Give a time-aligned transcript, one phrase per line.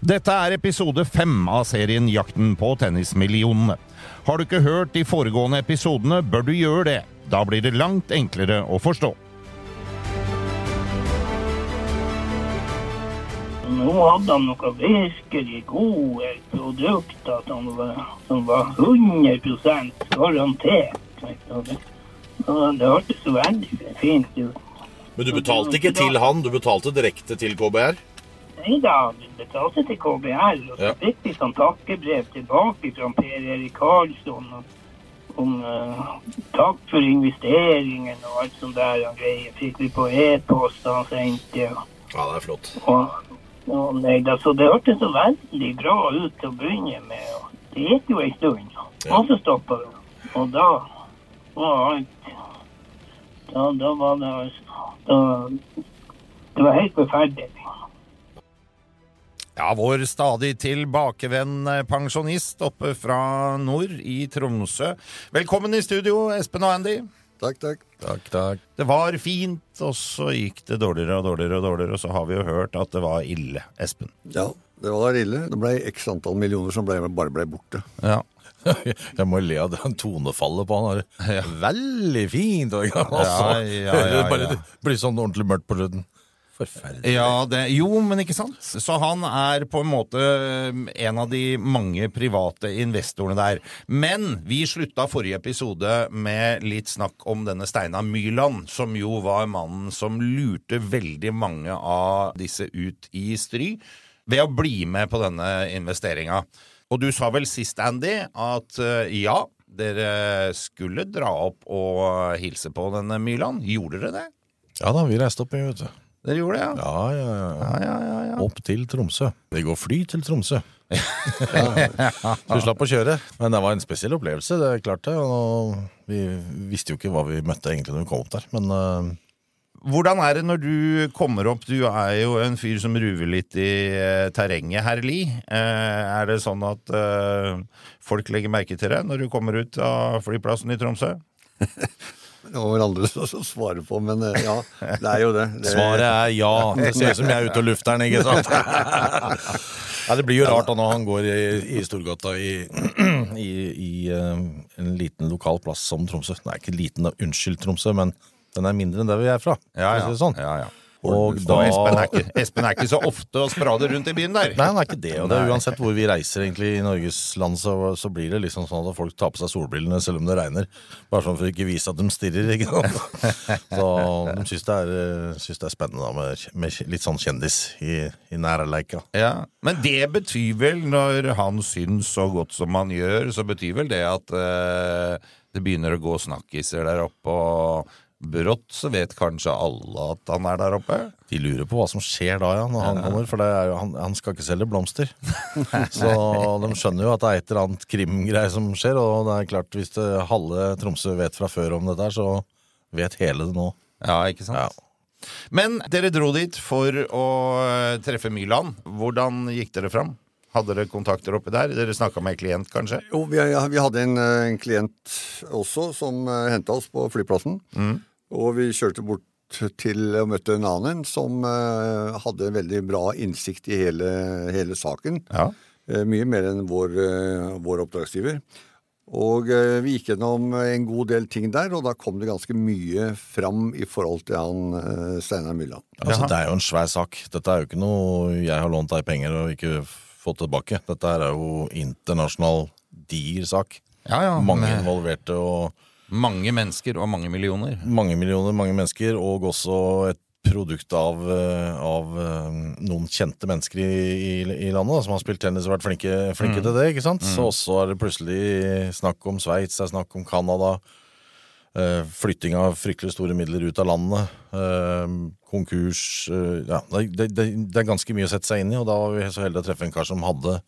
[0.00, 3.74] Dette er episode fem av serien Jakten på tennismillionene.
[4.24, 7.00] Har du ikke hørt de foregående episodene, bør du gjøre det.
[7.28, 9.10] Da blir det langt enklere å forstå.
[13.76, 19.36] Nå hadde han noen virkelig gode produkter som var, som var 100
[20.16, 20.96] garantert.
[21.20, 21.76] Det,
[22.48, 24.66] hørtes så veldig fint ut.
[25.18, 28.00] Men du betalte ikke til han, du betalte direkte til KBR?
[28.66, 33.46] Nei da, vi betalte til KBR, og så fikk vi sånn takkebrev tilbake fra Per
[33.54, 34.46] Erik Karlsson
[35.40, 36.02] om, eh,
[36.52, 39.52] takk for investeringen og alt sånt der og greier.
[39.60, 41.56] Fikk vi på e-post han sendte.
[41.62, 41.86] Ja.
[42.14, 42.72] Ja, det er flott.
[42.86, 43.08] og,
[43.70, 47.28] og nei da, så det hørtes så veldig bra ut til å begynne med.
[47.38, 48.70] Og det gikk jo en stund,
[49.06, 49.16] Ja.
[49.16, 49.92] og så stoppa det.
[50.34, 50.68] Og da
[51.54, 52.06] var alt
[53.50, 54.62] Da, da var det altså
[55.06, 55.48] da,
[56.54, 57.48] Det var helt forferdelig.
[59.60, 64.94] Ja, vår stadig tilbakevendende pensjonist oppe fra nord i Tromsø.
[65.36, 66.94] Velkommen i studio, Espen og Andy.
[67.44, 67.82] Takk, takk.
[68.00, 68.62] Takk, takk.
[68.80, 72.24] Det var fint, og så gikk det dårligere og dårligere og dårligere, og så har
[72.30, 74.08] vi jo hørt at det var ille, Espen.
[74.32, 74.46] Ja,
[74.80, 75.42] det var ille.
[75.52, 77.82] Det ble x antall millioner som ble, bare ble borte.
[78.00, 78.22] Ja.
[79.20, 81.04] Jeg må le av den tonefallet på han.
[81.36, 81.44] Ja.
[81.68, 82.80] Veldig fint!
[82.80, 84.24] Og, altså, Ja, ja, ja, ja.
[84.32, 84.58] Bare det
[84.88, 86.08] blir sånn ordentlig mørkt på slutten.
[86.60, 87.14] Forferdelig.
[87.14, 88.58] Ja, det, jo, men ikke sant?
[88.60, 90.20] Så han er på en måte
[90.92, 93.62] en av de mange private investorene der.
[93.88, 99.48] Men vi slutta forrige episode med litt snakk om denne Steinar Myrland, som jo var
[99.48, 103.72] mannen som lurte veldig mange av disse ut i stry
[104.30, 106.42] ved å bli med på denne investeringa.
[106.90, 112.68] Og du sa vel sist, Andy, at eh, ja, dere skulle dra opp og hilse
[112.74, 113.64] på denne Myrland.
[113.64, 114.28] Gjorde dere det?
[114.82, 115.88] Ja da, vi reiste opp, vet du.
[116.26, 116.72] Dere gjorde det, ja?
[116.76, 117.52] Ja, ja, ja.
[117.80, 118.36] Ja, ja, ja.
[118.44, 119.30] Opp til Tromsø.
[119.54, 120.60] Det går fly til Tromsø.
[120.98, 123.16] Så vi slapp å kjøre.
[123.40, 125.16] Men det var en spesiell opplevelse, det er klart det.
[125.16, 125.78] Og
[126.10, 126.20] vi
[126.68, 128.46] visste jo ikke hva vi møtte egentlig når vi kom opp der.
[128.56, 129.10] Men uh...
[129.80, 130.74] Hvordan er det når du
[131.16, 131.62] kommer opp?
[131.64, 135.40] Du er jo en fyr som ruver litt i uh, terrenget, herr Lie.
[135.48, 137.62] Uh, er det sånn at eh,
[138.04, 141.14] folk legger merke til deg når du kommer ut av flyplassen i Tromsø?
[142.42, 145.46] Det var vel andre som svarer på, men eh, ja, det er jo det.
[145.60, 146.54] det svaret er ja.
[146.78, 148.50] Det ser ut som jeg er ute og lufter den, ikke sant?
[150.10, 151.34] Ja, det blir jo rart da når han går i,
[151.76, 152.64] i Storgata i,
[153.38, 154.40] i, i eh,
[154.80, 156.34] en liten lokal plass som Tromsø.
[156.48, 158.10] Er ikke liten, unnskyld Tromsø, men
[158.56, 159.54] den er mindre enn der vi er fra.
[159.78, 160.08] Ja, ja.
[160.08, 160.34] det sånn.
[160.40, 160.70] ja, ja.
[161.00, 164.14] Og Og da Espen, er ikke, Espen er ikke så ofte og sprader rundt i
[164.16, 164.52] byen der.
[164.58, 165.14] Nei, han er ikke det.
[165.22, 168.42] Og det er uansett hvor vi reiser egentlig i Norges land, så, så blir det
[168.44, 170.68] liksom sånn at folk tar på seg solbrillene selv om det regner.
[171.12, 173.00] Bare sånn for å ikke vise at de stirrer, ikke sant.
[173.78, 173.88] Så
[174.34, 179.00] de syns det, det er spennende da med, med litt sånn kjendis i, i nærleika.
[179.16, 179.32] Ja,
[179.64, 183.90] Men det betyr vel, når han syns så godt som han gjør, så betyr vel
[183.90, 187.90] det at eh, det begynner å gå snakkiser der oppe, og
[188.20, 190.98] brått så vet kanskje alle at han er der oppe?
[191.32, 193.78] De lurer på hva som skjer da, ja, når han kommer, for det er jo,
[193.80, 195.12] han, han skal ikke selge blomster.
[196.00, 196.10] Så
[196.60, 199.50] de skjønner jo at det er et eller annet krimgreie som skjer, og det er
[199.54, 202.28] klart, hvis det halve Tromsø vet fra før om dette så
[202.96, 203.70] vet hele det nå.
[204.04, 204.60] Ja, ikke sant?
[204.68, 205.30] Ja.
[205.52, 207.26] Men dere dro dit for å
[207.62, 208.78] eh, treffe Myrland.
[208.84, 210.14] Hvordan gikk dere fram?
[210.54, 211.70] Hadde dere kontakter oppi der?
[211.76, 212.98] Dere snakka med en klient, kanskje?
[213.12, 217.60] Jo, vi, vi hadde en, eh, en klient også som uh, henta oss på flyplassen.
[218.30, 219.26] Og vi kjørte bort
[219.80, 224.10] til og møtte en annen som uh, hadde veldig bra innsikt i hele,
[224.54, 225.22] hele saken.
[225.30, 225.48] Ja.
[225.90, 228.38] Uh, mye mer enn vår, uh, vår oppdragsgiver.
[229.10, 229.48] Og
[229.82, 233.72] vi gikk gjennom en god del ting der, og da kom det ganske mye fram
[233.74, 235.82] i forhold til han Steinar Myrland.
[235.98, 237.18] Altså, det er jo en svær sak.
[237.34, 240.78] Dette er jo ikke noe jeg har lånt deg penger og ikke fått tilbake.
[240.86, 242.68] Dette er jo internasjonal
[243.10, 243.80] diger sak.
[244.06, 244.38] Ja, ja.
[244.46, 245.74] Mange involverte og
[246.10, 247.78] mange mennesker og mange millioner.
[247.84, 249.78] mange millioner, mange mennesker, og også
[250.10, 252.54] et produkt av, eh, av eh,
[252.88, 254.30] noen kjente mennesker i, i,
[254.68, 256.86] i landet da, som har spilt tennis og vært flinke, flinke til det.
[256.90, 257.26] ikke sant?
[257.26, 258.40] Så også er det plutselig
[258.96, 260.78] snakk om Sveits, det er snakk om Canada.
[261.76, 264.36] eh, flytting av fryktelig store midler ut av landet.
[265.50, 268.96] konkurs Ja, det, det, det er ganske mye å sette seg inn i, og da
[268.98, 270.60] var vi så heldige å treffe en kar som hadde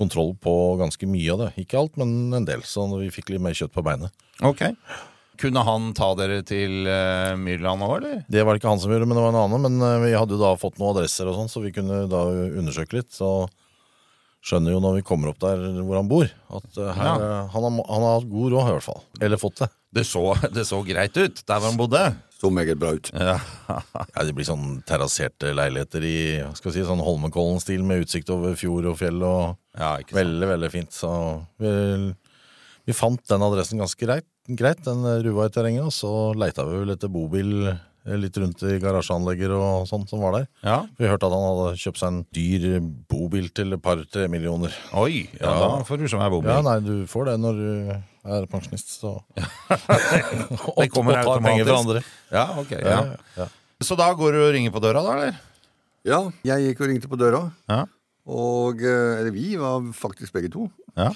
[0.00, 1.52] kontroll på ganske mye av det.
[1.62, 4.10] Ikke alt, men en del, så vi fikk litt mer kjøtt på beinet.
[4.42, 4.64] Ok.
[5.40, 8.18] Kunne han ta dere til uh, Myrland òg, eller?
[8.28, 9.62] Det var det ikke han som gjorde, men det var en annen.
[9.68, 12.24] Men uh, vi hadde jo da fått noen adresser og sånn, så vi kunne da
[12.60, 13.08] undersøke litt.
[13.16, 13.30] Så
[14.44, 17.30] skjønner jo når vi kommer opp der hvor han bor, at uh, her, Ja.
[17.52, 19.00] han, har, han har hatt god råd, i hvert fall.
[19.20, 19.70] Eller fått det.
[20.00, 20.22] Det så,
[20.56, 22.04] det så greit ut der hvor han bodde.
[22.40, 23.10] Så meget bra ut.
[23.12, 23.36] Ja.
[24.16, 26.16] Ja, Det blir sånn terrasserte leiligheter i
[26.56, 29.20] skal vi si, sånn Holmenkollen-stil med utsikt over fjord og fjell.
[29.22, 30.16] og ja, ikke.
[30.16, 30.92] Veldig, veldig fint.
[30.96, 31.10] Så
[31.60, 31.70] vi,
[32.88, 36.80] vi fant den adressen ganske greit, greit den ruva i terrenget, og så leita vi
[36.80, 40.48] vel etter bobil eh, litt rundt i garasjeanlegger og sånn som var der.
[40.66, 40.78] Ja.
[40.98, 42.80] Vi hørte at han hadde kjøpt seg en dyr
[43.12, 44.74] bobil til et par-tre millioner.
[44.98, 45.58] Oi, ja, Ja.
[45.76, 46.50] da får du som er bobil.
[46.50, 47.62] Ja, nei, du får det når
[48.24, 49.14] du er pensjonist, så
[50.80, 52.02] Det kommer og tar penger fra andre.
[52.32, 52.70] Ja, ok.
[52.76, 53.16] Ja, Ja.
[53.38, 53.46] ja.
[53.80, 55.38] Så da går du og ringer på døra, da, eller?
[56.04, 57.84] Ja, jeg gikk og ringte på døra, Ja.
[58.28, 60.70] og eh, Eller vi var faktisk begge to.
[60.96, 61.12] ja.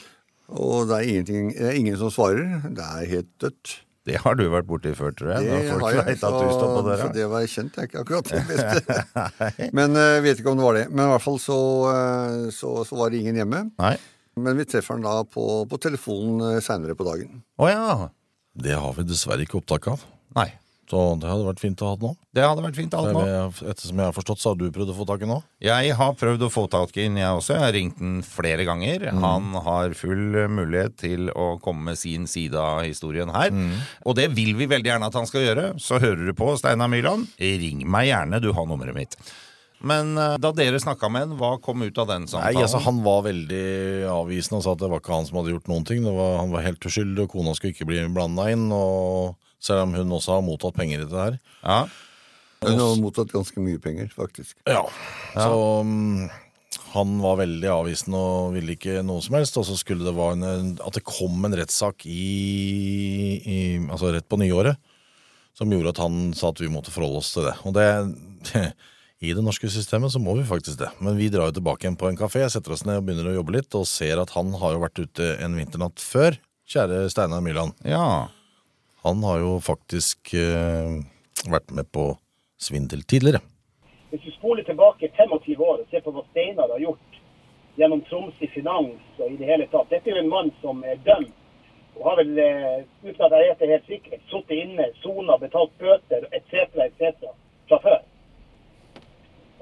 [0.54, 2.60] Og det er, det er ingen som svarer.
[2.68, 3.70] Det er helt dødt.
[4.04, 5.46] Det har du vært borti før, tror jeg.
[5.48, 6.98] Det folk har jeg, vet at du står på så, døra.
[7.00, 9.70] så det var jeg kjent er ikke akkurat det beste.
[9.72, 10.82] Men jeg vet ikke om det var det.
[10.92, 11.56] Men i hvert fall så,
[11.94, 13.62] eh, så, så var det ingen hjemme.
[13.80, 13.94] Nei.
[14.36, 17.40] Men vi treffer han da på, på telefonen seinere på dagen.
[17.60, 18.10] Å ja.
[18.54, 20.04] Det har vi dessverre ikke opptak av.
[20.36, 20.50] Nei.
[20.90, 22.10] Så det hadde vært fint å ha det nå.
[22.36, 23.46] Det hadde vært fint å ha det nå.
[23.72, 25.38] Ettersom jeg har forstått, så har du prøvd å få tak i nå?
[25.64, 27.54] Jeg har prøvd å få tak i den, jeg også.
[27.56, 29.06] Jeg har ringt den flere ganger.
[29.24, 33.54] Han har full mulighet til å komme med sin side av historien her.
[34.04, 35.66] Og det vil vi veldig gjerne at han skal gjøre.
[35.82, 37.32] Så hører du på, Steinar Myrland.
[37.40, 39.18] Ring meg gjerne, du har nummeret mitt.
[39.80, 42.54] Men eh, da dere snakka med han, hva kom ut av den samtalen?
[42.56, 43.64] Nei, altså Han var veldig
[44.12, 46.04] avvisende og sa at det var ikke han som hadde gjort noen ting.
[46.06, 48.68] Det var, han var helt uskyldig, og kona skulle ikke bli blanda inn.
[48.74, 49.34] Og
[49.64, 51.38] selv om hun også har mottatt penger i dette her.
[51.64, 51.82] Ja.
[52.64, 54.56] Hun har mottatt ganske mye penger, faktisk.
[54.70, 54.86] Ja,
[55.34, 56.30] Så Um,
[56.94, 59.58] han var veldig avvisende og ville ikke noe som helst.
[59.58, 62.24] Og så skulle det være en, at det kom en rettssak i,
[63.42, 64.78] i Altså rett på nyåret
[65.54, 67.54] som gjorde at han sa at vi måtte forholde oss til det.
[67.66, 67.86] Og det
[69.24, 70.90] I det norske systemet så må vi faktisk det.
[71.00, 73.38] Men vi drar jo tilbake igjen på en kafé, setter oss ned og begynner å
[73.38, 76.36] jobbe litt, og ser at han har jo vært ute en vinternatt før.
[76.68, 77.76] Kjære Steinar Myrland.
[77.88, 78.28] ja.
[79.04, 80.94] Han har jo faktisk eh,
[81.52, 82.06] vært med på
[82.56, 83.42] svindel tidligere.
[84.08, 87.18] Hvis du spoler tilbake 25 år og ser på hva Steinar har gjort
[87.76, 90.96] gjennom Tromsø Finans og i det hele tatt Dette er jo en mann som er
[91.04, 91.36] dømt
[91.98, 95.76] og har vel, eh, uten at jeg vet det helt sikkert, sittet inne, sona, betalt
[95.78, 97.28] bøter etc., etc.
[97.68, 98.00] fra før.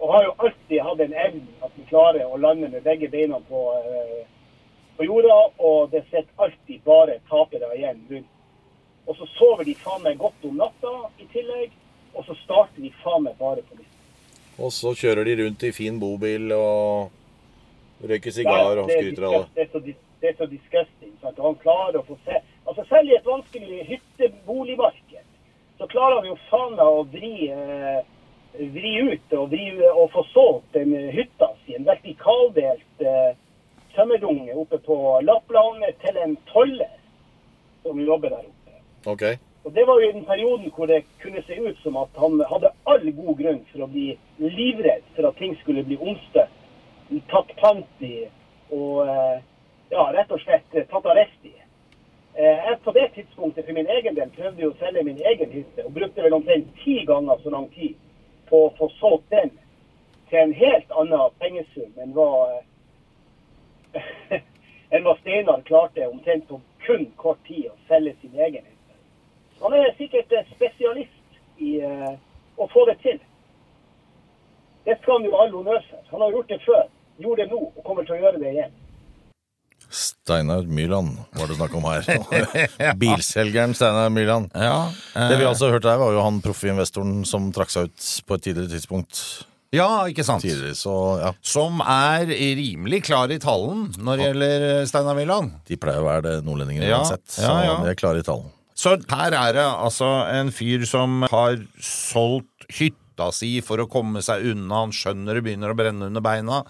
[0.03, 3.39] Og har jo alltid hatt en evne at vi klarer å lande med begge beina
[3.47, 4.25] på, eh,
[4.99, 8.33] på jorda, og det sitter alltid bare tapere igjen rundt.
[9.07, 11.71] Og så sover de faen meg godt om natta i tillegg,
[12.15, 13.93] og så starter de faen meg bare på nytt.
[14.59, 17.11] Og så kjører de rundt i fin bobil og
[18.03, 19.69] røyker sigar og er skryter av det.
[20.23, 21.15] Det er så, disgusting.
[21.23, 21.39] Sant?
[21.43, 25.25] Han klarer å få se Altså Selv i et vanskelig hytteboligmarked,
[25.79, 28.05] så klarer han jo faen meg å vri, eh,
[28.59, 31.77] vri ut og, vri, og få solgt den hytta si.
[31.77, 33.33] En vertikaldelt eh,
[33.97, 36.93] tømmerdunge oppe på Lapplandet til en toller
[37.83, 38.77] som jobber der oppe.
[39.07, 39.25] Ok.
[39.65, 42.41] Og Det var jo i den perioden hvor det kunne se ut som at han
[42.51, 44.09] hadde all god grunn for å bli
[44.43, 46.51] livredd for at ting skulle bli omstøtt,
[47.31, 48.27] tatt pant i
[48.73, 49.43] og eh,
[49.93, 51.53] ja, rett og slett eh, tatt arrest i.
[52.35, 55.53] Eh, Jeg på det tidspunktet for min egen del prøvde jo å selge min egen
[55.53, 57.95] hytte, og brukte vel omtrent ti ganger så lang tid
[58.53, 59.51] på å få solgt den
[60.29, 64.43] til en helt annen pengesum enn hva eh,
[64.93, 68.69] enn hva Steinar klarte omtrent på kun kort tid å selge sin egen.
[69.63, 72.13] Han er sikkert eh, spesialist i uh,
[72.61, 73.21] å få det til.
[74.85, 76.05] Det skal han jo alle all honnør for.
[76.11, 76.87] Han har gjort det før,
[77.23, 78.81] gjorde det nå og kommer til å gjøre det igjen.
[80.23, 82.95] Steinar Myrland var det snakk om her.
[83.01, 84.53] Bilselgeren Steinar Myrland.
[84.55, 87.89] Ja, eh, Det vi altså hørte her, var jo han proffe investoren som trakk seg
[87.91, 89.19] ut på et tidligere tidspunkt.
[89.75, 90.45] ja, ikke sant.
[90.47, 91.33] Tidligere, så ja.
[91.43, 95.57] Som er rimelig klar i tallen når det gjelder eh, Steinar Myrland.
[95.67, 97.27] De pleier å være det nordlendinger Ja, uansett.
[97.35, 97.75] Så ja, ja.
[97.83, 98.47] de er klare i tallen.
[98.79, 104.23] Så her er det altså en fyr som har solgt hytta si for å komme
[104.25, 104.85] seg unna.
[104.87, 106.63] Han skjønner det begynner å brenne under beina.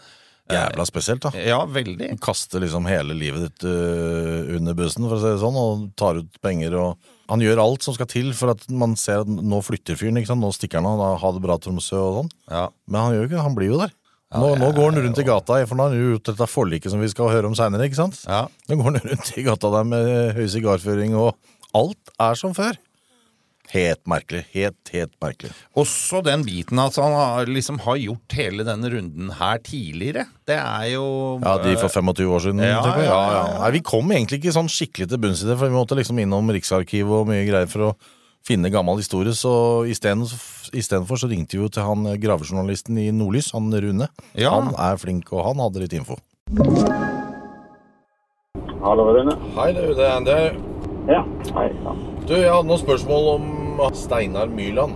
[0.55, 1.33] Jævla spesielt, da.
[1.37, 2.11] Ja, veldig.
[2.23, 6.21] Kaster liksom hele livet ditt uh, under bussen, for å si det sånn, og tar
[6.23, 9.63] ut penger og Han gjør alt som skal til for at man ser at nå
[9.65, 10.43] flytter fyren, ikke sant.
[10.43, 12.31] Nå stikker han av, ha det bra Tromsø og sånn.
[12.53, 12.67] Ja.
[12.85, 13.95] Men han gjør jo ikke det, han blir jo der.
[14.33, 16.93] Nå, nå går han rundt i gata, for nå har han jo gjort dette forliket
[16.93, 17.89] som vi skal høre om seinere.
[17.89, 18.45] Ja.
[18.69, 21.35] Nå går han rundt i gata der med høy sigarføring og
[21.77, 22.79] alt er som før.
[23.73, 24.43] Helt merkelig.
[24.53, 25.51] Helt, helt merkelig.
[25.81, 30.27] Også den biten at han har, liksom har gjort hele denne runden her tidligere.
[30.49, 31.05] Det er jo
[31.41, 32.61] Ja, de for 25 år siden.
[32.61, 33.05] Ja, type.
[33.07, 33.59] ja, ja, ja.
[33.63, 36.21] Nei, vi kom egentlig ikke sånn skikkelig til bunns i det, for vi måtte liksom
[36.21, 37.95] innom Riksarkivet og mye greier for å
[38.45, 39.33] finne gammel historie.
[39.33, 40.29] Så isteden-
[40.75, 44.09] istedenfor så ringte vi jo til han eh, gravejournalisten i Nordlys, han Rune.
[44.35, 44.51] Ja.
[44.51, 46.19] Han er flink, og han hadde litt info.
[48.83, 49.37] Hallo, Rune.
[49.57, 50.37] Hei, det er Andy.
[51.09, 51.23] Ja,
[51.57, 51.69] hei.
[51.83, 51.93] Ja.
[52.27, 53.47] Du, jeg hadde noen spørsmål om
[53.95, 54.93] Steinar Myrland.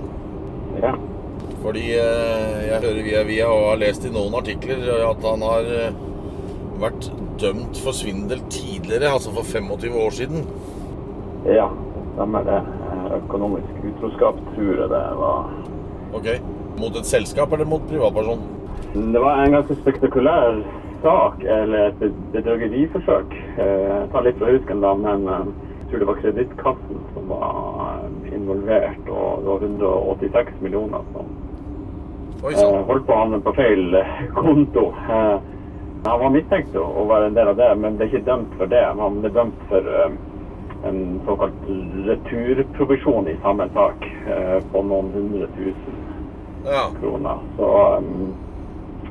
[0.83, 0.95] ja.
[1.63, 5.67] Fordi eh, jeg hører via via og har lest i noen artikler at han har
[5.75, 5.97] eh,
[6.79, 7.09] vært
[7.41, 10.45] dømt for svindel tidligere, altså for 25 år siden.
[11.49, 11.67] Ja,
[12.15, 12.61] stemmer det.
[13.17, 15.51] Økonomisk utroskap tror jeg det var.
[16.15, 16.29] Ok.
[16.79, 18.43] Mot et selskap eller mot privatperson?
[18.95, 20.61] Det var en ganske spektakulær
[21.03, 23.35] sak, eller et bedrageriforsøk.
[23.59, 27.86] Eh, Jeg tar litt fra husken da, men jeg tror det var Kredittkassen som var
[28.47, 31.27] involvert, og det var 186 millioner som
[32.47, 34.89] eh, holdt på å havne på feil eh, konto.
[35.11, 35.37] Eh,
[36.07, 38.53] Han var mistenkt å å være en del av det, men det er ikke dømt
[38.61, 38.83] for det.
[39.01, 40.13] Han ble dømt for eh,
[40.87, 41.65] en såkalt
[42.07, 45.97] returprovisjon i samme sak eh, på noen hundre tusen
[46.67, 46.85] Ja.
[47.01, 47.43] kroner.
[47.57, 47.67] Så
[47.99, 48.31] um,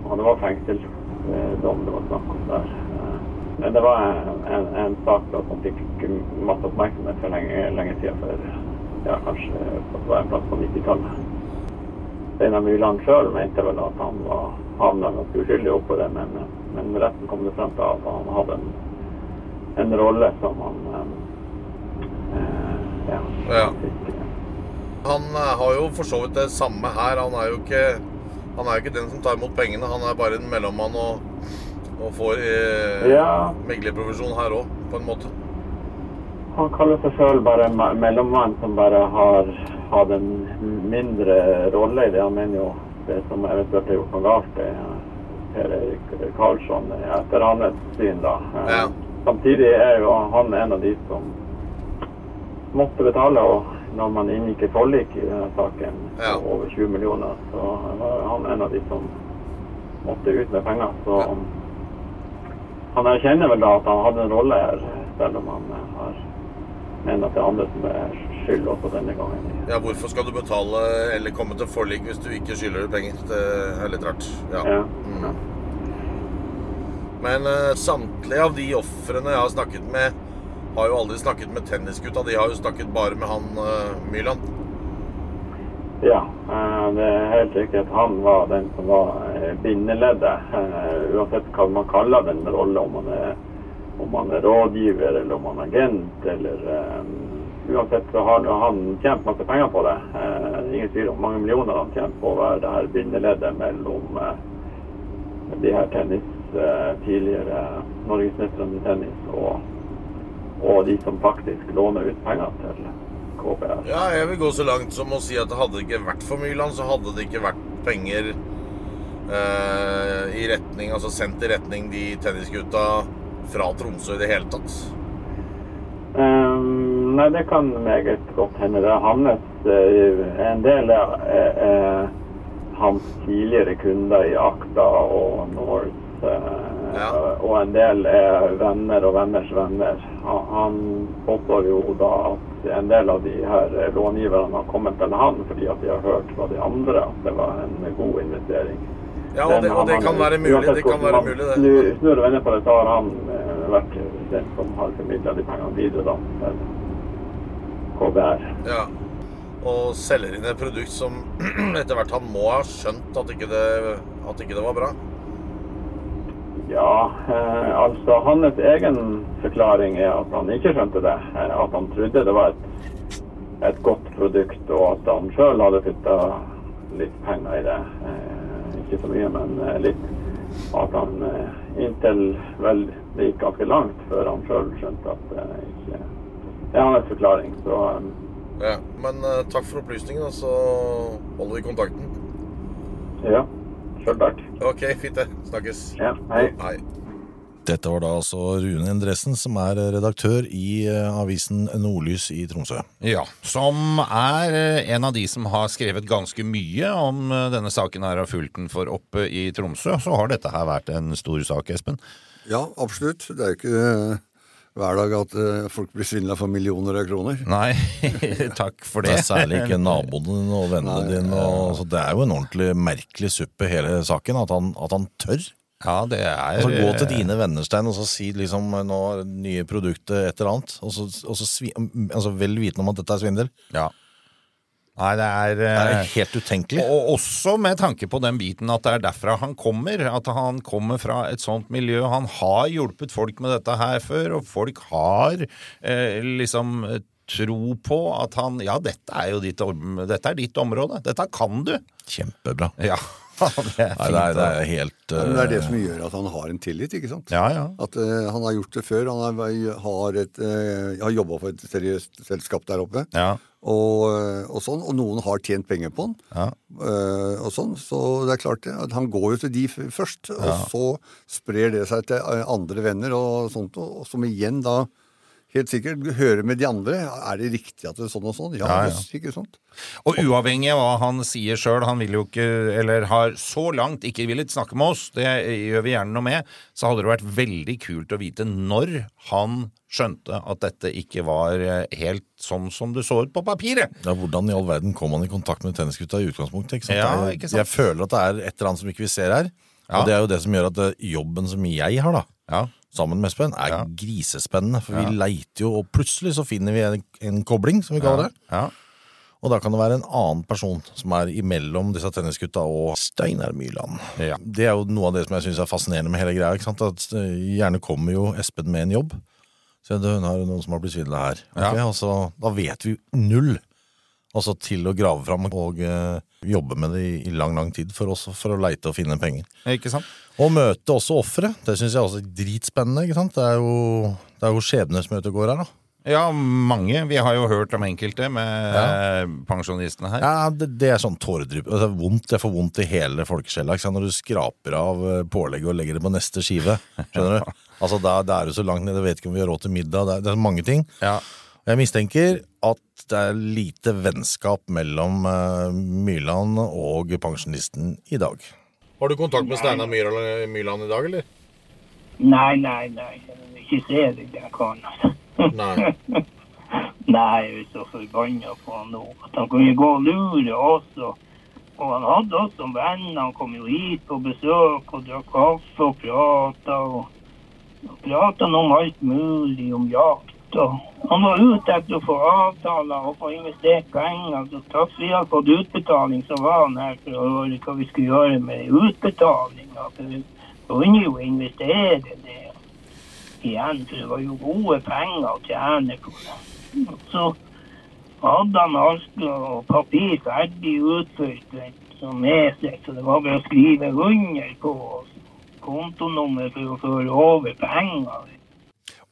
[0.05, 2.69] og det var fengselsdom det var snakk om der.
[2.95, 3.19] Eh,
[3.59, 6.07] Men det var en, en, en sak da, som fikk
[6.47, 8.17] masse oppmerksomhet for lenge, lenge siden.
[8.23, 8.64] For
[9.05, 9.51] ja, kanskje
[10.07, 11.19] på en plass på 90-tallet.
[12.35, 16.33] Steinar Myrland sjøl mente vel at han var havna ganske uskyldig oppå det, men,
[16.75, 18.65] men retten kom det frem til at han hadde en,
[19.85, 21.05] en rolle som han eh,
[22.39, 23.21] eh, ja,
[23.55, 23.69] Ja.
[23.83, 24.25] fikk, eh,
[25.05, 27.21] Han eh, har jo for så vidt det samme her.
[27.23, 27.85] Han er jo ikke,
[28.57, 29.85] han er ikke den som tar imot pengene.
[29.87, 31.21] Han er bare en mellommann og,
[32.01, 33.53] og får eh, Ja.
[33.69, 35.31] meglerprovisjon her òg, på en måte.
[36.55, 39.47] Han kaller seg sjøl bare me- mellommann som bare har
[39.91, 40.27] hatt en
[40.89, 42.21] mindre rolle i det.
[42.21, 42.69] Han mener jo
[43.07, 44.93] det som eventuelt har gjort noe galt, det er
[45.55, 48.37] Per Erik Karlsson etter hans syn, da.
[48.67, 48.85] Ja.
[49.25, 51.23] Samtidig er jo han en av de som
[52.75, 53.39] måtte betale.
[53.39, 53.63] Og
[53.95, 56.35] når man inngikk et forlik i denne saken Ja.
[56.39, 57.57] over 20 millioner, så
[57.99, 59.03] var han en av de som
[60.05, 60.91] måtte ut med penger.
[61.05, 61.35] Så Ja.
[62.95, 64.79] han erkjenner vel da at han hadde en rolle her,
[65.17, 65.63] selv om han
[65.99, 66.13] har
[67.05, 69.47] mener at det er andre som er skyld også denne gangen.
[69.69, 70.81] Ja, hvorfor skal du betale
[71.15, 73.21] eller komme til forlik hvis du ikke skylder penger?
[73.29, 73.41] Det
[73.85, 74.27] er litt rart.
[74.53, 74.65] Ja.
[74.69, 74.81] Ja.
[75.05, 75.39] Mm.
[77.25, 80.19] Men uh, samtlige av de ofrene jeg har snakket med,
[80.75, 82.25] har jo aldri snakket med tennisgutta.
[82.27, 84.43] De har jo snakket bare med han uh, Myrland.
[86.05, 86.19] Ja,
[86.51, 90.51] eh, det er helt riktig at han var den som var eh, bindeleddet.
[90.53, 93.31] eh, Uansett hva man kaller den rolle, om man er,
[93.99, 96.67] om man er rådgiver eller om man er agent eller
[96.99, 97.15] um,
[97.69, 99.97] Uansett så har han tjent masse penger på det.
[100.13, 104.19] Uh, Ingen tvil om mange millioner han tjent på å være det her bindeleddet mellom
[104.21, 104.35] uh,
[105.63, 107.63] de her tennis, uh, tidligere
[108.05, 109.65] norgesmestrene i tennis og,
[110.61, 112.85] og de som faktisk låner ut penger til
[113.41, 113.81] KPR.
[113.89, 116.41] Ja, jeg vil gå så langt som å si at hadde det ikke vært for
[116.41, 118.35] Myrland, så hadde det ikke vært penger
[119.25, 122.83] i retning, altså sendt i retning de tennisgutta
[123.53, 124.75] fra Tromsø i det hele tatt.
[126.15, 128.81] Um, nei, det kan meget godt hende.
[128.81, 132.07] Det er hans eh, En del er, er, er
[132.79, 136.23] hans tidligere kunder i Akta og North.
[136.23, 137.11] eh, Ja.
[137.43, 139.97] Og en del er venner og venners venner.
[140.23, 140.77] Han, han
[141.25, 145.67] påstår jo da at en del av de her långiverne har kommet til han fordi
[145.67, 148.79] at de har hørt fra de andre at det var en god investering.
[149.35, 150.75] Ja, og det, og det kan være mulig.
[150.75, 151.95] Det kan være mulig, det.
[151.99, 153.97] Snur, du vender på det, så har han eh, vært
[154.31, 156.61] den som har formidla de pengene videre da, til
[157.99, 158.45] KBR.
[158.69, 158.85] Ja.
[159.65, 161.19] Og selger inn et produkt som
[161.81, 163.65] etter hvert han må ha skjønt at ikke det,
[164.29, 164.93] at ikke det var bra.
[166.69, 168.97] Ja, eh, altså hans egen
[169.43, 171.17] forklaring er at han ikke skjønte det.
[171.35, 173.19] Eh, at han trodde det var et,
[173.67, 176.17] et godt produkt, og at han sjøl hadde putta
[177.01, 177.77] litt penger i det.
[178.09, 178.34] Eh,
[178.95, 180.03] ikke så mye, men eh, litt.
[180.75, 182.21] At han eh, inntil
[182.63, 182.85] vel
[183.17, 185.99] det gikk ganske langt før han sjøl skjønte at det ikke
[186.71, 187.55] Det er hans forklaring.
[187.65, 188.13] Så eh,
[188.61, 188.77] Ja.
[189.03, 190.51] Men uh, takk for opplysningen, og så
[191.37, 192.05] holder vi kontakten.
[193.25, 193.41] ja,
[194.05, 194.39] sjøl takk.
[194.63, 195.27] Ok, fint det.
[195.49, 195.81] Snakkes.
[195.99, 196.45] Ja, hei.
[196.61, 196.77] Hei.
[197.65, 202.81] Dette var da altså Rune Endresen, som er redaktør i eh, avisen Nordlys i Tromsø.
[203.05, 207.71] Ja, som er eh, en av de som har skrevet ganske mye om eh, denne
[207.73, 209.97] saken her og fulgt den for oppe i Tromsø.
[210.03, 211.97] Så har dette her vært en stor sak, Espen.
[212.45, 213.25] Ja, absolutt.
[213.33, 214.21] Det er jo ikke
[214.75, 217.41] hver dag at eh, folk blir svindla for millioner av kroner.
[217.47, 217.71] Nei,
[218.59, 219.19] takk for Det det.
[219.21, 221.43] er særlig ikke naboen din og vennene dine.
[221.47, 224.41] Og, det er jo en ordentlig merkelig suppe, hele saken.
[224.43, 225.45] At han, at han tør.
[225.85, 229.65] Ja, det er Altså, gå til dine venner, Stein, og så si liksom nå nye
[229.69, 230.79] produktet et eller annet.
[230.85, 231.71] Og så, og så svi,
[232.09, 233.53] altså, vel vitende om at dette er svindel.
[233.75, 233.91] Ja.
[234.95, 236.83] Nei, det er, Det eh, er helt utenkelig.
[236.87, 240.05] Og også med tanke på den biten at det er derfra han kommer.
[240.07, 241.99] At han kommer fra et sånt miljø.
[242.07, 247.75] Han har hjulpet folk med dette her før, og folk har eh, liksom eh, tro
[247.83, 249.59] på at han Ja, dette er jo ditt,
[250.07, 251.03] dette er ditt område.
[251.03, 251.75] Dette kan du.
[252.07, 252.71] Kjempebra.
[252.79, 252.99] Ja,
[253.39, 254.37] det er Nei, det er, fint.
[254.37, 255.17] det er helt uh...
[255.17, 257.33] men det er det eh, som gjør at han har en tillit, ikke sant?
[257.33, 257.65] Ja, ja.
[257.85, 259.09] At uh, han har gjort det før.
[259.11, 263.05] Han har, har, et, eh, har jobba for et seriøst selskap der oppe.
[263.15, 263.35] ja.
[263.65, 266.11] Og, eh, og sånn, og noen har tjent penger på han.
[266.35, 266.49] Ja.
[266.85, 270.29] eh, og sånn, Så det er klart det, at han går jo til de først,
[270.35, 270.83] og så
[271.25, 274.83] sprer det seg til eh, andre venner, og sånt, og, og som igjen da
[275.55, 276.97] helt sikkert hører med de andre.
[277.31, 278.57] Er det riktig at det er sånn og sånn?
[278.59, 279.03] Ja, Ja, ja.
[279.17, 279.57] ikke sant?
[280.07, 282.45] Og uavhengig av hva han sier sjøl, han vil jo ikke,
[282.79, 286.51] eller har så langt ikke villet snakke med oss, det gjør vi gjerne noe med,
[286.75, 288.93] så hadde det vært veldig kult å vite når
[289.31, 293.93] han skjønte at dette ikke var eh, helt sånn som det så ut på papiret.
[294.03, 296.81] ja, Hvordan i all verden kom han i kontakt med tennisgutta i utgangspunktet?
[296.81, 296.99] Ikke sant?
[296.99, 297.61] Ja, ikke sant?
[297.61, 299.51] Jeg føler at det er et eller annet som ikke vi ser her.
[299.85, 299.99] Ja.
[300.01, 302.63] Og det er jo det som gjør at det, jobben som jeg har, da, Ja.
[302.97, 303.83] Sammen med Espen, er Ja.
[303.85, 304.81] grisespennende.
[304.83, 308.29] For vi leiter jo, og plutselig så finner vi en, en kobling, som vi kaller
[308.29, 308.35] det.
[308.51, 308.69] Ja.
[309.45, 313.53] Og da kan det være en annen person som er imellom disse tennisgutta og Steinar
[313.53, 313.99] Myrland.
[314.17, 314.39] Ja.
[314.41, 316.55] Det er jo noe av det som jeg syns er fascinerende med hele greia.
[316.57, 316.81] ikke sant?
[316.81, 319.13] At eh, Gjerne kommer jo Espen med en jobb.
[319.85, 321.43] Så hun har noen som har blitt svindla her.
[321.53, 321.77] Okay?
[321.77, 321.85] Ja.
[321.85, 322.09] og så,
[322.41, 323.59] da vet vi null.
[324.35, 327.93] Altså til å grave fram og uh, jobbe med det i, i lang, lang tid
[327.95, 329.47] for oss for å leite og finne penger.
[329.71, 330.09] Ikke sant?
[330.35, 331.53] Og møte også ofre.
[331.63, 333.05] Det syns jeg også er dritspennende.
[333.07, 333.37] ikke sant?
[333.37, 335.69] Det er jo, det er jo skjebnesmøte går her, da.
[336.05, 337.05] Ja, mange.
[337.09, 339.23] Vi har jo hørt om enkelte med ja.
[339.49, 340.21] pensjonistene her.
[340.21, 341.65] Ja, det, det er sånn tåredrypp.
[341.65, 345.79] er vondt, jeg får vondt i hele folkesjela når du skraper av eh, pålegget og
[345.79, 346.77] legger det på neste skive.
[347.09, 347.55] Skjønner du?
[347.83, 350.05] Altså, da, er du så langt nede, vet ikke om vi har råd til middag.
[350.07, 350.85] Det er, det er mange ting.
[351.01, 351.17] Ja.
[351.65, 358.37] Jeg mistenker at det er lite vennskap mellom eh, Myrland og pensjonisten i dag.
[359.01, 361.23] Har du kontakt med Steinar Myrland i dag, eller?
[362.21, 363.15] Nei, nei, nei.
[363.63, 364.85] Ikke se deg der, karen.
[365.57, 365.89] Nei.
[367.15, 369.01] Nei, jeg er så forbanna på han nå.
[369.25, 370.87] At han kunne gå og lure oss.
[371.01, 371.17] Og,
[371.79, 373.23] og han hadde oss som venner.
[373.23, 376.77] Han kom jo hit på besøk og drakk kaffe og prata.
[376.77, 377.09] Og,
[377.89, 380.34] og prata om alt mulig, om jakt.
[380.55, 384.47] Og han var ute etter å få avtaler og få investert penger.
[384.51, 387.87] Så straks vi hadde fått utbetaling, så var han her for å høre hva vi
[387.89, 389.89] skulle gjøre med utbetalinga.
[389.97, 390.21] For vi
[390.69, 392.41] kunne jo investere det
[393.45, 396.37] igjen, for det var jo gode penger å tjene på det.
[397.11, 397.25] Så
[398.23, 401.59] hadde han alt og papir ferdig utført
[402.15, 404.73] med seg, så det var bare å skrive under på
[405.65, 408.34] kontonummer for å føre over penger.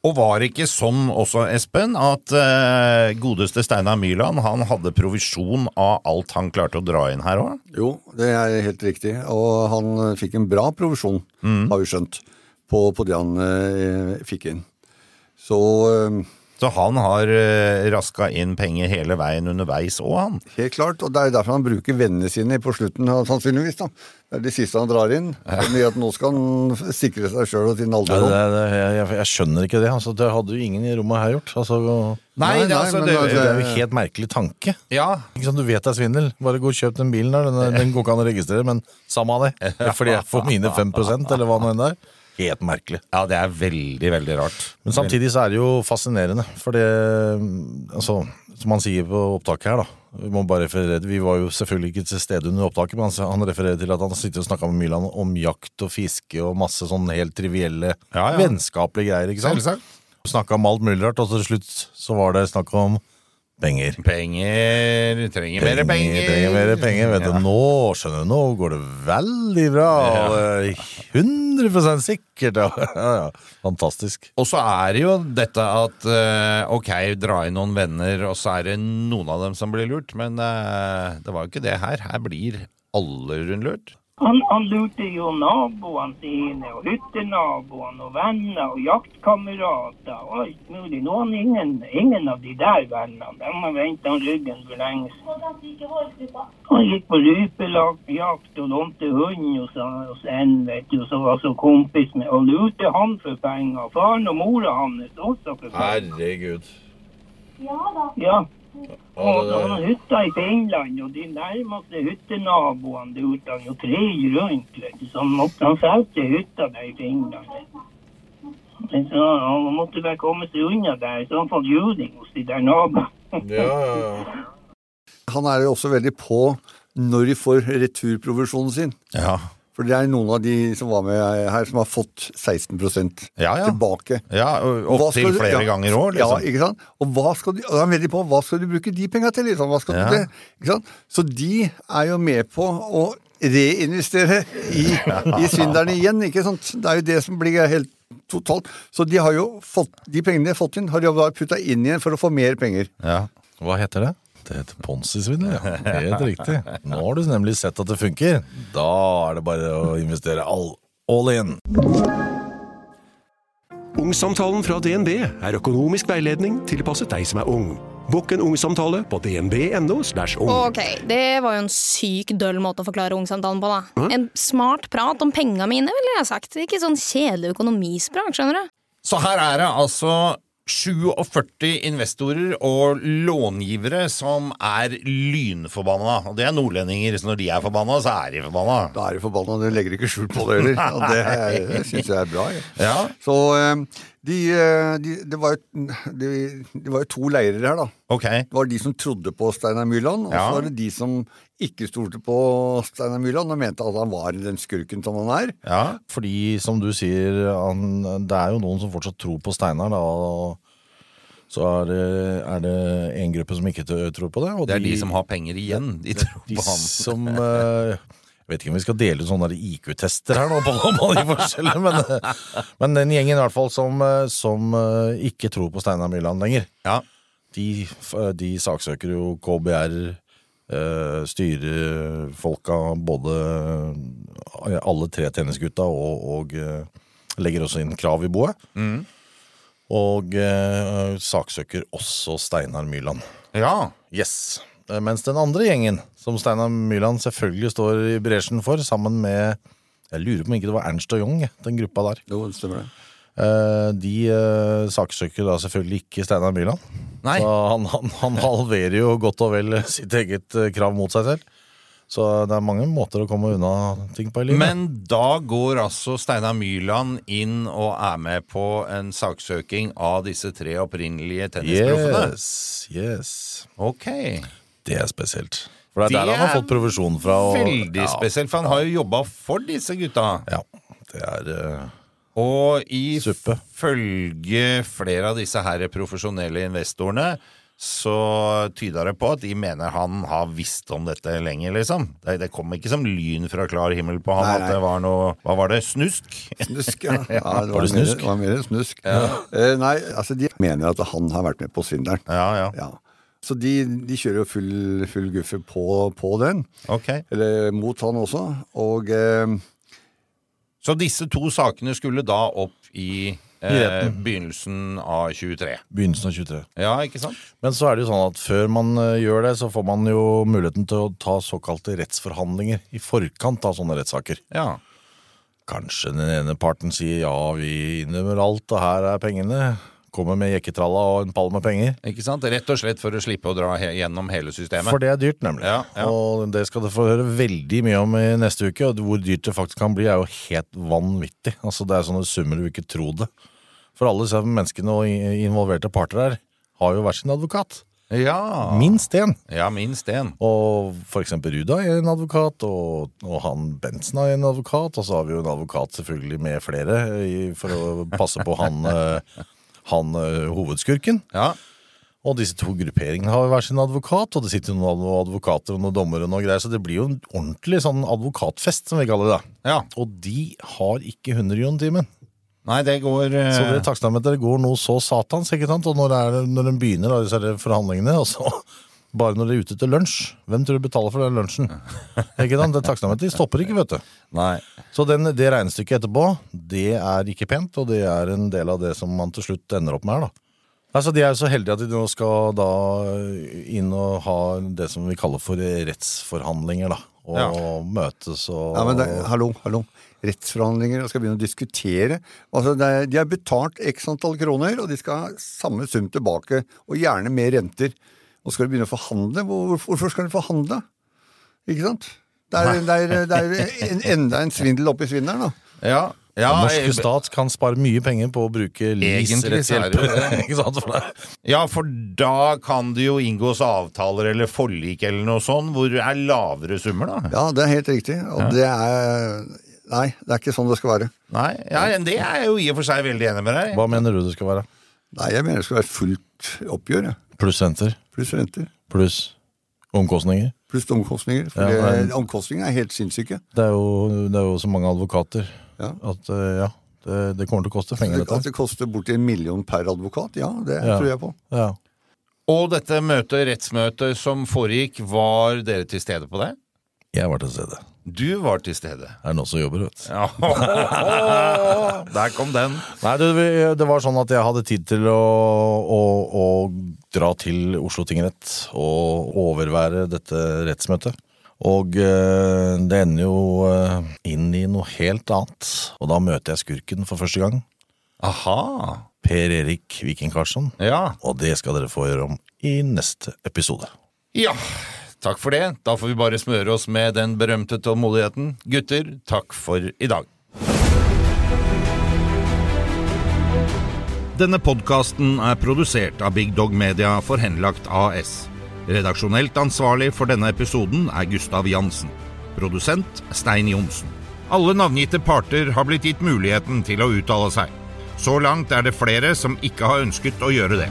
[0.04, 5.64] Og var det ikke sånn også, Espen, at eh, godeste Steinar Myrland han hadde provisjon
[5.80, 7.62] av alt han klarte å dra inn her òg?
[7.72, 9.14] Jo, det er helt riktig.
[9.32, 12.20] Og han eh, fikk en bra provisjon, har vi skjønt,
[12.68, 14.60] på, på det han eh, fikk inn.
[15.40, 16.20] Så eh,
[16.60, 20.36] Så han har eh, raska inn penger hele veien underveis òg, han.
[20.54, 23.80] helt klart, og det er derfor han bruker vennene sine på slutten, sannsynligvis.
[23.80, 23.88] da.
[24.30, 25.32] Det er det siste han drar inn.
[25.74, 28.30] Med at nå skal han sikre seg sjøl og sin Ja, alderdom.
[28.30, 29.90] det, det, jeg, jeg, skjønner ikke det.
[29.94, 31.52] Altså, det hadde jo ingen i rommet her gjort.
[31.62, 31.78] Altså,
[32.34, 34.72] Nei, Nei, det, nei, altså, men det, det er jo en helt merkelig tanke.
[34.90, 36.32] Ja, Ikke sant, Du vet det er svindel.
[36.42, 37.46] Bare gå og kjøp den bilen der.
[37.50, 39.74] Den, den går ikke an å registrere, men samme av det.
[39.98, 42.20] Fordi jeg får mine 5% eller hva nå enn det er.
[42.38, 42.98] Helt merkelig.
[43.14, 44.62] ja, det er veldig, veldig rart.
[44.84, 46.42] Men samtidig så er det jo fascinerende.
[46.58, 46.82] For det
[47.94, 48.24] altså,
[48.58, 49.86] Som han sier på opptaket her, da.
[50.14, 53.46] Vi må bare referere Vi var jo selvfølgelig ikke til stede under opptaket, men han,
[53.48, 56.86] refererer til at han sitter og snakker med Myrland om jakt og fiske og masse
[56.90, 58.38] sånn helt trivielle, Ja, ja.
[58.38, 59.32] vennskapelige greier.
[59.34, 59.82] ikke sant?
[60.26, 62.98] Snakka om alt mulig rart, og til slutt så var det snakk om
[63.60, 63.96] penger.
[64.04, 66.26] Penger Trenger mer penger.
[66.26, 67.30] Trenger mer penger, vet du.
[67.30, 67.40] Ja.
[67.44, 69.88] Nå skjønner du, nå går det veldig bra.
[70.04, 70.26] Ja.
[70.34, 72.60] det er 100 sikkert.
[72.94, 73.30] Ja.
[73.64, 74.30] Fantastisk.
[74.40, 76.90] Og så er det jo dette at eh, ok,
[77.20, 80.14] dra inn noen venner, og så er det noen av dem som blir lurt.
[80.18, 82.02] Men eh, det var jo ikke det her.
[82.04, 82.64] Her blir
[82.94, 83.94] alle rundlurt.
[84.22, 91.00] Han, han lurte jo naboene sine, og hyttenaboene, og venner, og jaktkamerater, og alt mulig.
[91.02, 93.34] Nå har ingen, ingen av de der vennene.
[93.40, 96.38] De har ventet han ryggen for lenge siden.
[96.70, 101.50] Han gikk på rypejakt og lånte hund hos, hos en, vet du, som var så
[101.66, 103.90] kompis med, og lurte han for penger.
[103.98, 105.88] Faren og mora hans også for penger.
[105.90, 106.74] Herregud.
[107.58, 107.82] Ja.
[107.98, 108.38] da.
[108.38, 113.74] Og så der- har han hytta i Finland, og de nærmeste hyttenaboene lurte han jo
[113.74, 114.02] tre
[114.36, 115.06] rundt, vet du.
[115.06, 117.46] Så han måtte han solgte hytta der i Finland.
[118.90, 122.60] Så han måtte bare komme seg unna der, så han fått juling hos de der
[122.60, 123.06] naboene.
[123.32, 124.24] Ja, ja, ja.
[125.34, 126.56] Han er jo også veldig på
[126.96, 128.92] når de får returprovisjonen sin.
[129.14, 129.38] Ja.
[129.74, 131.18] For det er noen av de som var med
[131.50, 132.78] her, som har fått 16
[133.36, 133.64] Ja, ja.
[133.70, 134.20] tilbake.
[134.30, 136.46] Ja, Opptil du- flere ja, ganger år, Ja, liksom.
[136.48, 136.78] ikke sant?
[137.00, 139.32] Og hva skal du, og han er de på, hva skal du bruke de penga
[139.34, 139.44] til?
[139.50, 139.68] Liksom?
[139.68, 140.08] Hva skal Ja.
[140.10, 140.16] du?
[140.62, 140.86] Ikke sant?
[141.10, 144.84] Så de er jo med på å reinvestere i,
[145.42, 146.70] i svindlerne igjen, ikke sant?
[146.80, 147.90] Det er jo det som blir helt
[148.30, 148.68] totalt.
[148.94, 151.84] Så de har jo fått, de pengene de har fått inn, har de putta inn
[151.84, 152.88] igjen for å få mer penger.
[153.02, 153.24] Ja.
[153.60, 154.14] Hva heter det?
[154.44, 155.76] Det heter Ponzi-svindel, ja.
[155.84, 156.60] Helt riktig.
[156.84, 158.42] Nå har du nemlig sett at det funker.
[158.74, 158.90] Da
[159.30, 160.74] er det bare å investere all,
[161.10, 161.56] all in.
[164.04, 167.74] Ungsamtalen fra DNB er økonomisk veiledning tilpasset deg som er ung.
[168.12, 170.00] Bukk en ungsamtale på dnb.no.
[170.02, 170.50] ung.
[170.50, 174.08] Ok, det var jo en syk døll måte å forklare ungsamtalen på, da.
[174.12, 176.58] En smart prat om penga mine, ville jeg sagt.
[176.60, 178.74] Ikke sånn kjedelig økonomisprat, skjønner du.
[179.04, 180.10] Så her er det altså
[180.64, 186.22] 47 investorer og långivere som er lynforbanna.
[186.30, 188.78] Og det er nordlendinger, så når de er forbanna, så er de forbanna.
[188.94, 190.80] Da er de forbanna, de legger ikke skjul på det heller.
[190.96, 192.48] Og det, syns jeg er bra.
[192.54, 192.64] Ja.
[192.80, 192.96] Ja.
[193.24, 195.84] Så eh, de, eh, de, det, var jo,
[196.16, 196.28] de,
[196.72, 197.84] det var jo to leirer her, da.
[198.14, 198.46] Okay.
[198.48, 200.46] Det var de som trodde på Steinar Myrland, og Ja.
[200.48, 201.18] så var det de som
[201.60, 202.36] ikke stolte på
[202.88, 205.52] Steinar Myrland og mente at han var den skurken som han er.
[205.68, 205.82] Ja.
[206.08, 210.00] Fordi, som du sier, han, det er jo noen som fortsatt tror på Steinar, da.
[210.00, 210.56] og
[211.54, 212.02] Så er det,
[212.48, 212.76] er det
[213.20, 214.54] en gruppe som ikke tror på det.
[214.58, 215.98] Og Det er de som har penger igjen.
[216.02, 216.80] De tror de på han.
[216.80, 218.00] som eh,
[218.44, 221.22] Jeg vet ikke om vi skal dele ut sånne IQ-tester her nå, på, på de
[221.30, 222.42] forskjellene, men, eh,
[222.82, 226.44] men den gjengen i hvert fall som, eh, som eh, ikke tror på Steinar Myrland
[226.44, 226.98] lenger, Ja.
[227.56, 227.86] de,
[228.36, 229.96] de saksøker jo KBR,
[230.68, 233.34] styrer styrefolka, både
[234.66, 236.84] eh, alle tre tennisgutta, og, og eh,
[237.40, 238.56] legger også inn krav i boet.
[239.94, 243.24] Og eh, saksøker også Steinar Myrland.
[243.56, 243.90] ja.
[244.14, 244.60] Yes.
[244.88, 249.58] Eh, Mens den andre gjengen, som Steinar Myrland selvfølgelig står i bresjen for, sammen med
[250.14, 252.22] Jeg lurer på om ikke det var Ernst og Young, den gruppa der.
[252.30, 252.86] Jo, det stemmer det.
[253.34, 256.80] Eh, De eh, saksøker da selvfølgelig ikke Steinar Myrland.
[257.26, 257.40] Nei.
[257.42, 261.26] Så han, han, han halverer jo godt og vel sitt eget eh, krav mot seg
[261.32, 261.44] selv.
[262.14, 264.60] Så det er mange måter å komme unna ting på i livet.
[264.60, 270.52] Men da går altså Steinar Myrland inn og er med på en saksøking av disse
[270.54, 272.26] tre opprinnelige tennisproffene?
[272.36, 272.44] yes,
[272.92, 273.32] yes.
[273.80, 274.06] Ok.
[274.84, 275.64] Det er spesielt.
[275.94, 277.36] For det er Det der han har fått provisjon fra.
[277.48, 280.42] og- Veldig ja, spesielt, for han har jo jobba for disse gutta.
[280.50, 280.62] Ja,
[281.12, 281.90] det er Uh...
[282.36, 287.36] Og ifølge flere av disse her profesjonelle investorene
[287.78, 292.06] så tyder det på at de mener han har visst om dette lenge, liksom.
[292.24, 295.00] Det, det kom ikke som lyn fra klar himmel på han Nei, at det var
[295.02, 295.80] noe Hva var det?
[295.86, 296.28] Snusk?
[296.62, 297.18] Snusk, ja.
[297.38, 298.18] ja det Var det mer- snusk?
[298.22, 299.02] Det var mer snusk.
[299.04, 302.22] Eh, nei, altså de mener at han har vært med på svindelen.
[302.30, 302.68] Ja, ja.
[302.78, 302.90] Ja.
[303.44, 303.74] Så de,
[304.08, 305.84] de kjører jo full, full guffe på,
[306.16, 306.64] på den.
[306.88, 307.24] Okay.
[307.34, 308.44] Eller mot han også.
[308.80, 309.58] Og eh,
[310.84, 315.76] Så disse to sakene skulle da opp i eh, begynnelsen av 23.
[315.92, 316.62] begynnelsen av 23.
[316.84, 317.38] Ja, ikke sant?
[317.64, 320.08] Men så er det jo sånn at før man eh, gjør det, så får man
[320.08, 324.40] jo muligheten til å ta såkalte rettsforhandlinger i forkant av sånne rettssaker.
[324.54, 324.74] Ja.
[325.68, 329.74] Kanskje den ene parten sier ja, vi innrømmer alt, og her er pengene.
[330.14, 331.96] Kommer med jekketralla og en pall med penger.
[332.06, 332.44] Ikke sant?
[332.50, 334.92] Rett og slett for å slippe å dra he gjennom hele systemet.
[334.94, 335.66] For det er dyrt, nemlig.
[335.66, 336.06] Ja, ja.
[336.06, 338.92] Og det skal du få høre veldig mye om i neste uke.
[338.92, 341.56] Og hvor dyrt det faktisk kan bli, er jo helt vanvittig.
[341.66, 343.30] Altså Det er sånne summer du ikke tror det.
[343.98, 346.38] For alle disse menneskene og involverte parter her
[346.82, 347.82] har jo hver sin advokat.
[348.12, 348.76] Ja.
[348.78, 349.32] Minst én.
[349.48, 350.34] Ja, minst én.
[350.42, 355.06] Og for eksempel Ruda er en advokat, og, og han Bensen er en advokat, og
[355.06, 356.98] så har vi jo en advokat selvfølgelig med flere
[357.58, 359.44] for å passe på han, eh,
[359.92, 361.22] han eh, hovedskurken.
[361.34, 361.52] Ja.
[362.24, 365.96] Og disse to grupperingene har hver sin advokat, og det sitter noen advokater og noen
[365.96, 369.34] dommere og noe greier, så det blir jo en ordentlig sånn advokatfest, som vi kaller
[369.34, 369.40] det.
[369.68, 369.82] ja.
[370.00, 372.08] Og de har ikke 100 kroner timen.
[372.64, 373.50] Nei, det går uh...
[373.52, 375.84] Så det takstnamnet går noe så satans, ikke sant?
[375.90, 378.48] Og når, det, når de begynner da, disse forhandlingene, og så
[379.14, 380.14] bare når de er ute til lunsj.
[380.50, 381.68] Hvem tror du betaler for den lunsjen?
[382.44, 382.74] Ikke sant?
[382.76, 384.08] Det Taksameteret de stopper ikke, vet du.
[384.34, 384.56] Nei.
[384.94, 388.80] Så den, det regnestykket etterpå, det er ikke pent, og det er en del av
[388.82, 390.40] det som man til slutt ender opp med her, da.
[390.94, 392.68] Altså, De er jo så heldige at de nå skal da
[393.66, 394.38] inn og ha
[394.78, 397.00] det som vi kaller for rettsforhandlinger, da.
[397.24, 397.48] Og Ja.
[397.82, 399.84] møtes og Ja, men det, hallo, hallo.
[400.24, 402.20] Rettsforhandlinger og skal begynne å diskutere.
[402.52, 406.08] Altså, det er, de har betalt x antall kroner, og de skal ha samme sum
[406.10, 407.92] tilbake, og gjerne med renter.
[408.44, 409.44] Og skal de begynne å forhandle?
[409.46, 410.82] Hvorfor skal de forhandle?
[411.70, 412.10] Ikke sant?
[412.52, 415.78] Det er, det er, det er en, enda en svindel oppi svindelen, da.
[415.84, 416.02] Ja.
[416.38, 416.96] ja Den norske jeg...
[417.00, 420.36] stat kan spare mye penger på å bruke LIS Egentlig så er det jo rettshjelp.
[420.44, 421.08] Ikke sant?
[421.54, 421.88] Ja, for
[422.20, 426.78] da kan det jo inngås avtaler eller forlik eller noe sånt, hvor det er lavere
[426.82, 427.32] summer, da.
[427.34, 428.20] Ja, det er helt riktig.
[428.36, 429.44] Og det er
[429.92, 431.06] Nei, det er ikke sånn det skal være.
[431.36, 433.74] Nei, ja, det er jeg jo i og for seg veldig enig med deg.
[433.76, 434.62] Hva mener du det skal være?
[435.18, 437.18] Nei, jeg mener det skal være fullt oppgjør, Ja.
[437.34, 437.96] Pluss renter?
[438.14, 438.68] Pluss renter.
[438.92, 439.18] Pluss
[439.94, 440.52] omkostninger?
[440.70, 441.50] Pluss omkostninger.
[441.50, 443.40] For Ja, det, men- omkostningene er helt sinnssyke.
[443.54, 445.46] Det er jo, det er jo så mange advokater
[445.78, 445.92] Ja.
[446.02, 446.68] at eh, ja,
[447.04, 450.36] det, det kommer til å koste penger, At det koster borti en million per advokat,
[450.36, 450.98] ja, det Ja.
[450.98, 451.34] tror jeg på.
[451.52, 451.72] Ja.
[452.46, 456.54] Og dette møtet, rettsmøtet som foregikk, var dere til stede på det?
[457.14, 457.78] Jeg var til stede.
[458.04, 459.08] Du var til stede.
[459.08, 460.08] Det er noen som jobber, vet du.
[460.12, 460.28] Ja,
[462.16, 462.76] der kom den.
[463.00, 463.28] Nei, det,
[463.80, 465.20] det var sånn at jeg hadde tid til å,
[465.88, 466.46] å, å
[467.16, 471.16] dra til Oslo tingrett og overvære dette rettsmøtet.
[471.64, 473.38] Og øh, det ender jo
[473.70, 475.70] øh, inn i noe helt annet.
[476.02, 477.62] Og da møter jeg skurken for første gang.
[478.24, 478.58] Aha.
[479.24, 480.68] Per Erik Viking Karlsson.
[480.82, 481.14] Ja.
[481.24, 483.88] Og det skal dere få høre om i neste episode.
[484.36, 484.52] Ja,
[485.24, 485.64] takk for det.
[485.86, 488.54] Da får vi bare smøre oss med den berømte tålmodigheten.
[488.64, 490.28] Gutter, takk for i dag.
[494.34, 498.48] Denne podkasten er produsert av Big Dog Media for Henlagt AS.
[498.90, 502.10] Redaksjonelt ansvarlig for denne episoden er Gustav Jansen.
[502.58, 504.10] Produsent Stein Johnsen.
[504.50, 507.70] Alle navngitte parter har blitt gitt muligheten til å uttale seg.
[508.18, 510.90] Så langt er det flere som ikke har ønsket å gjøre det.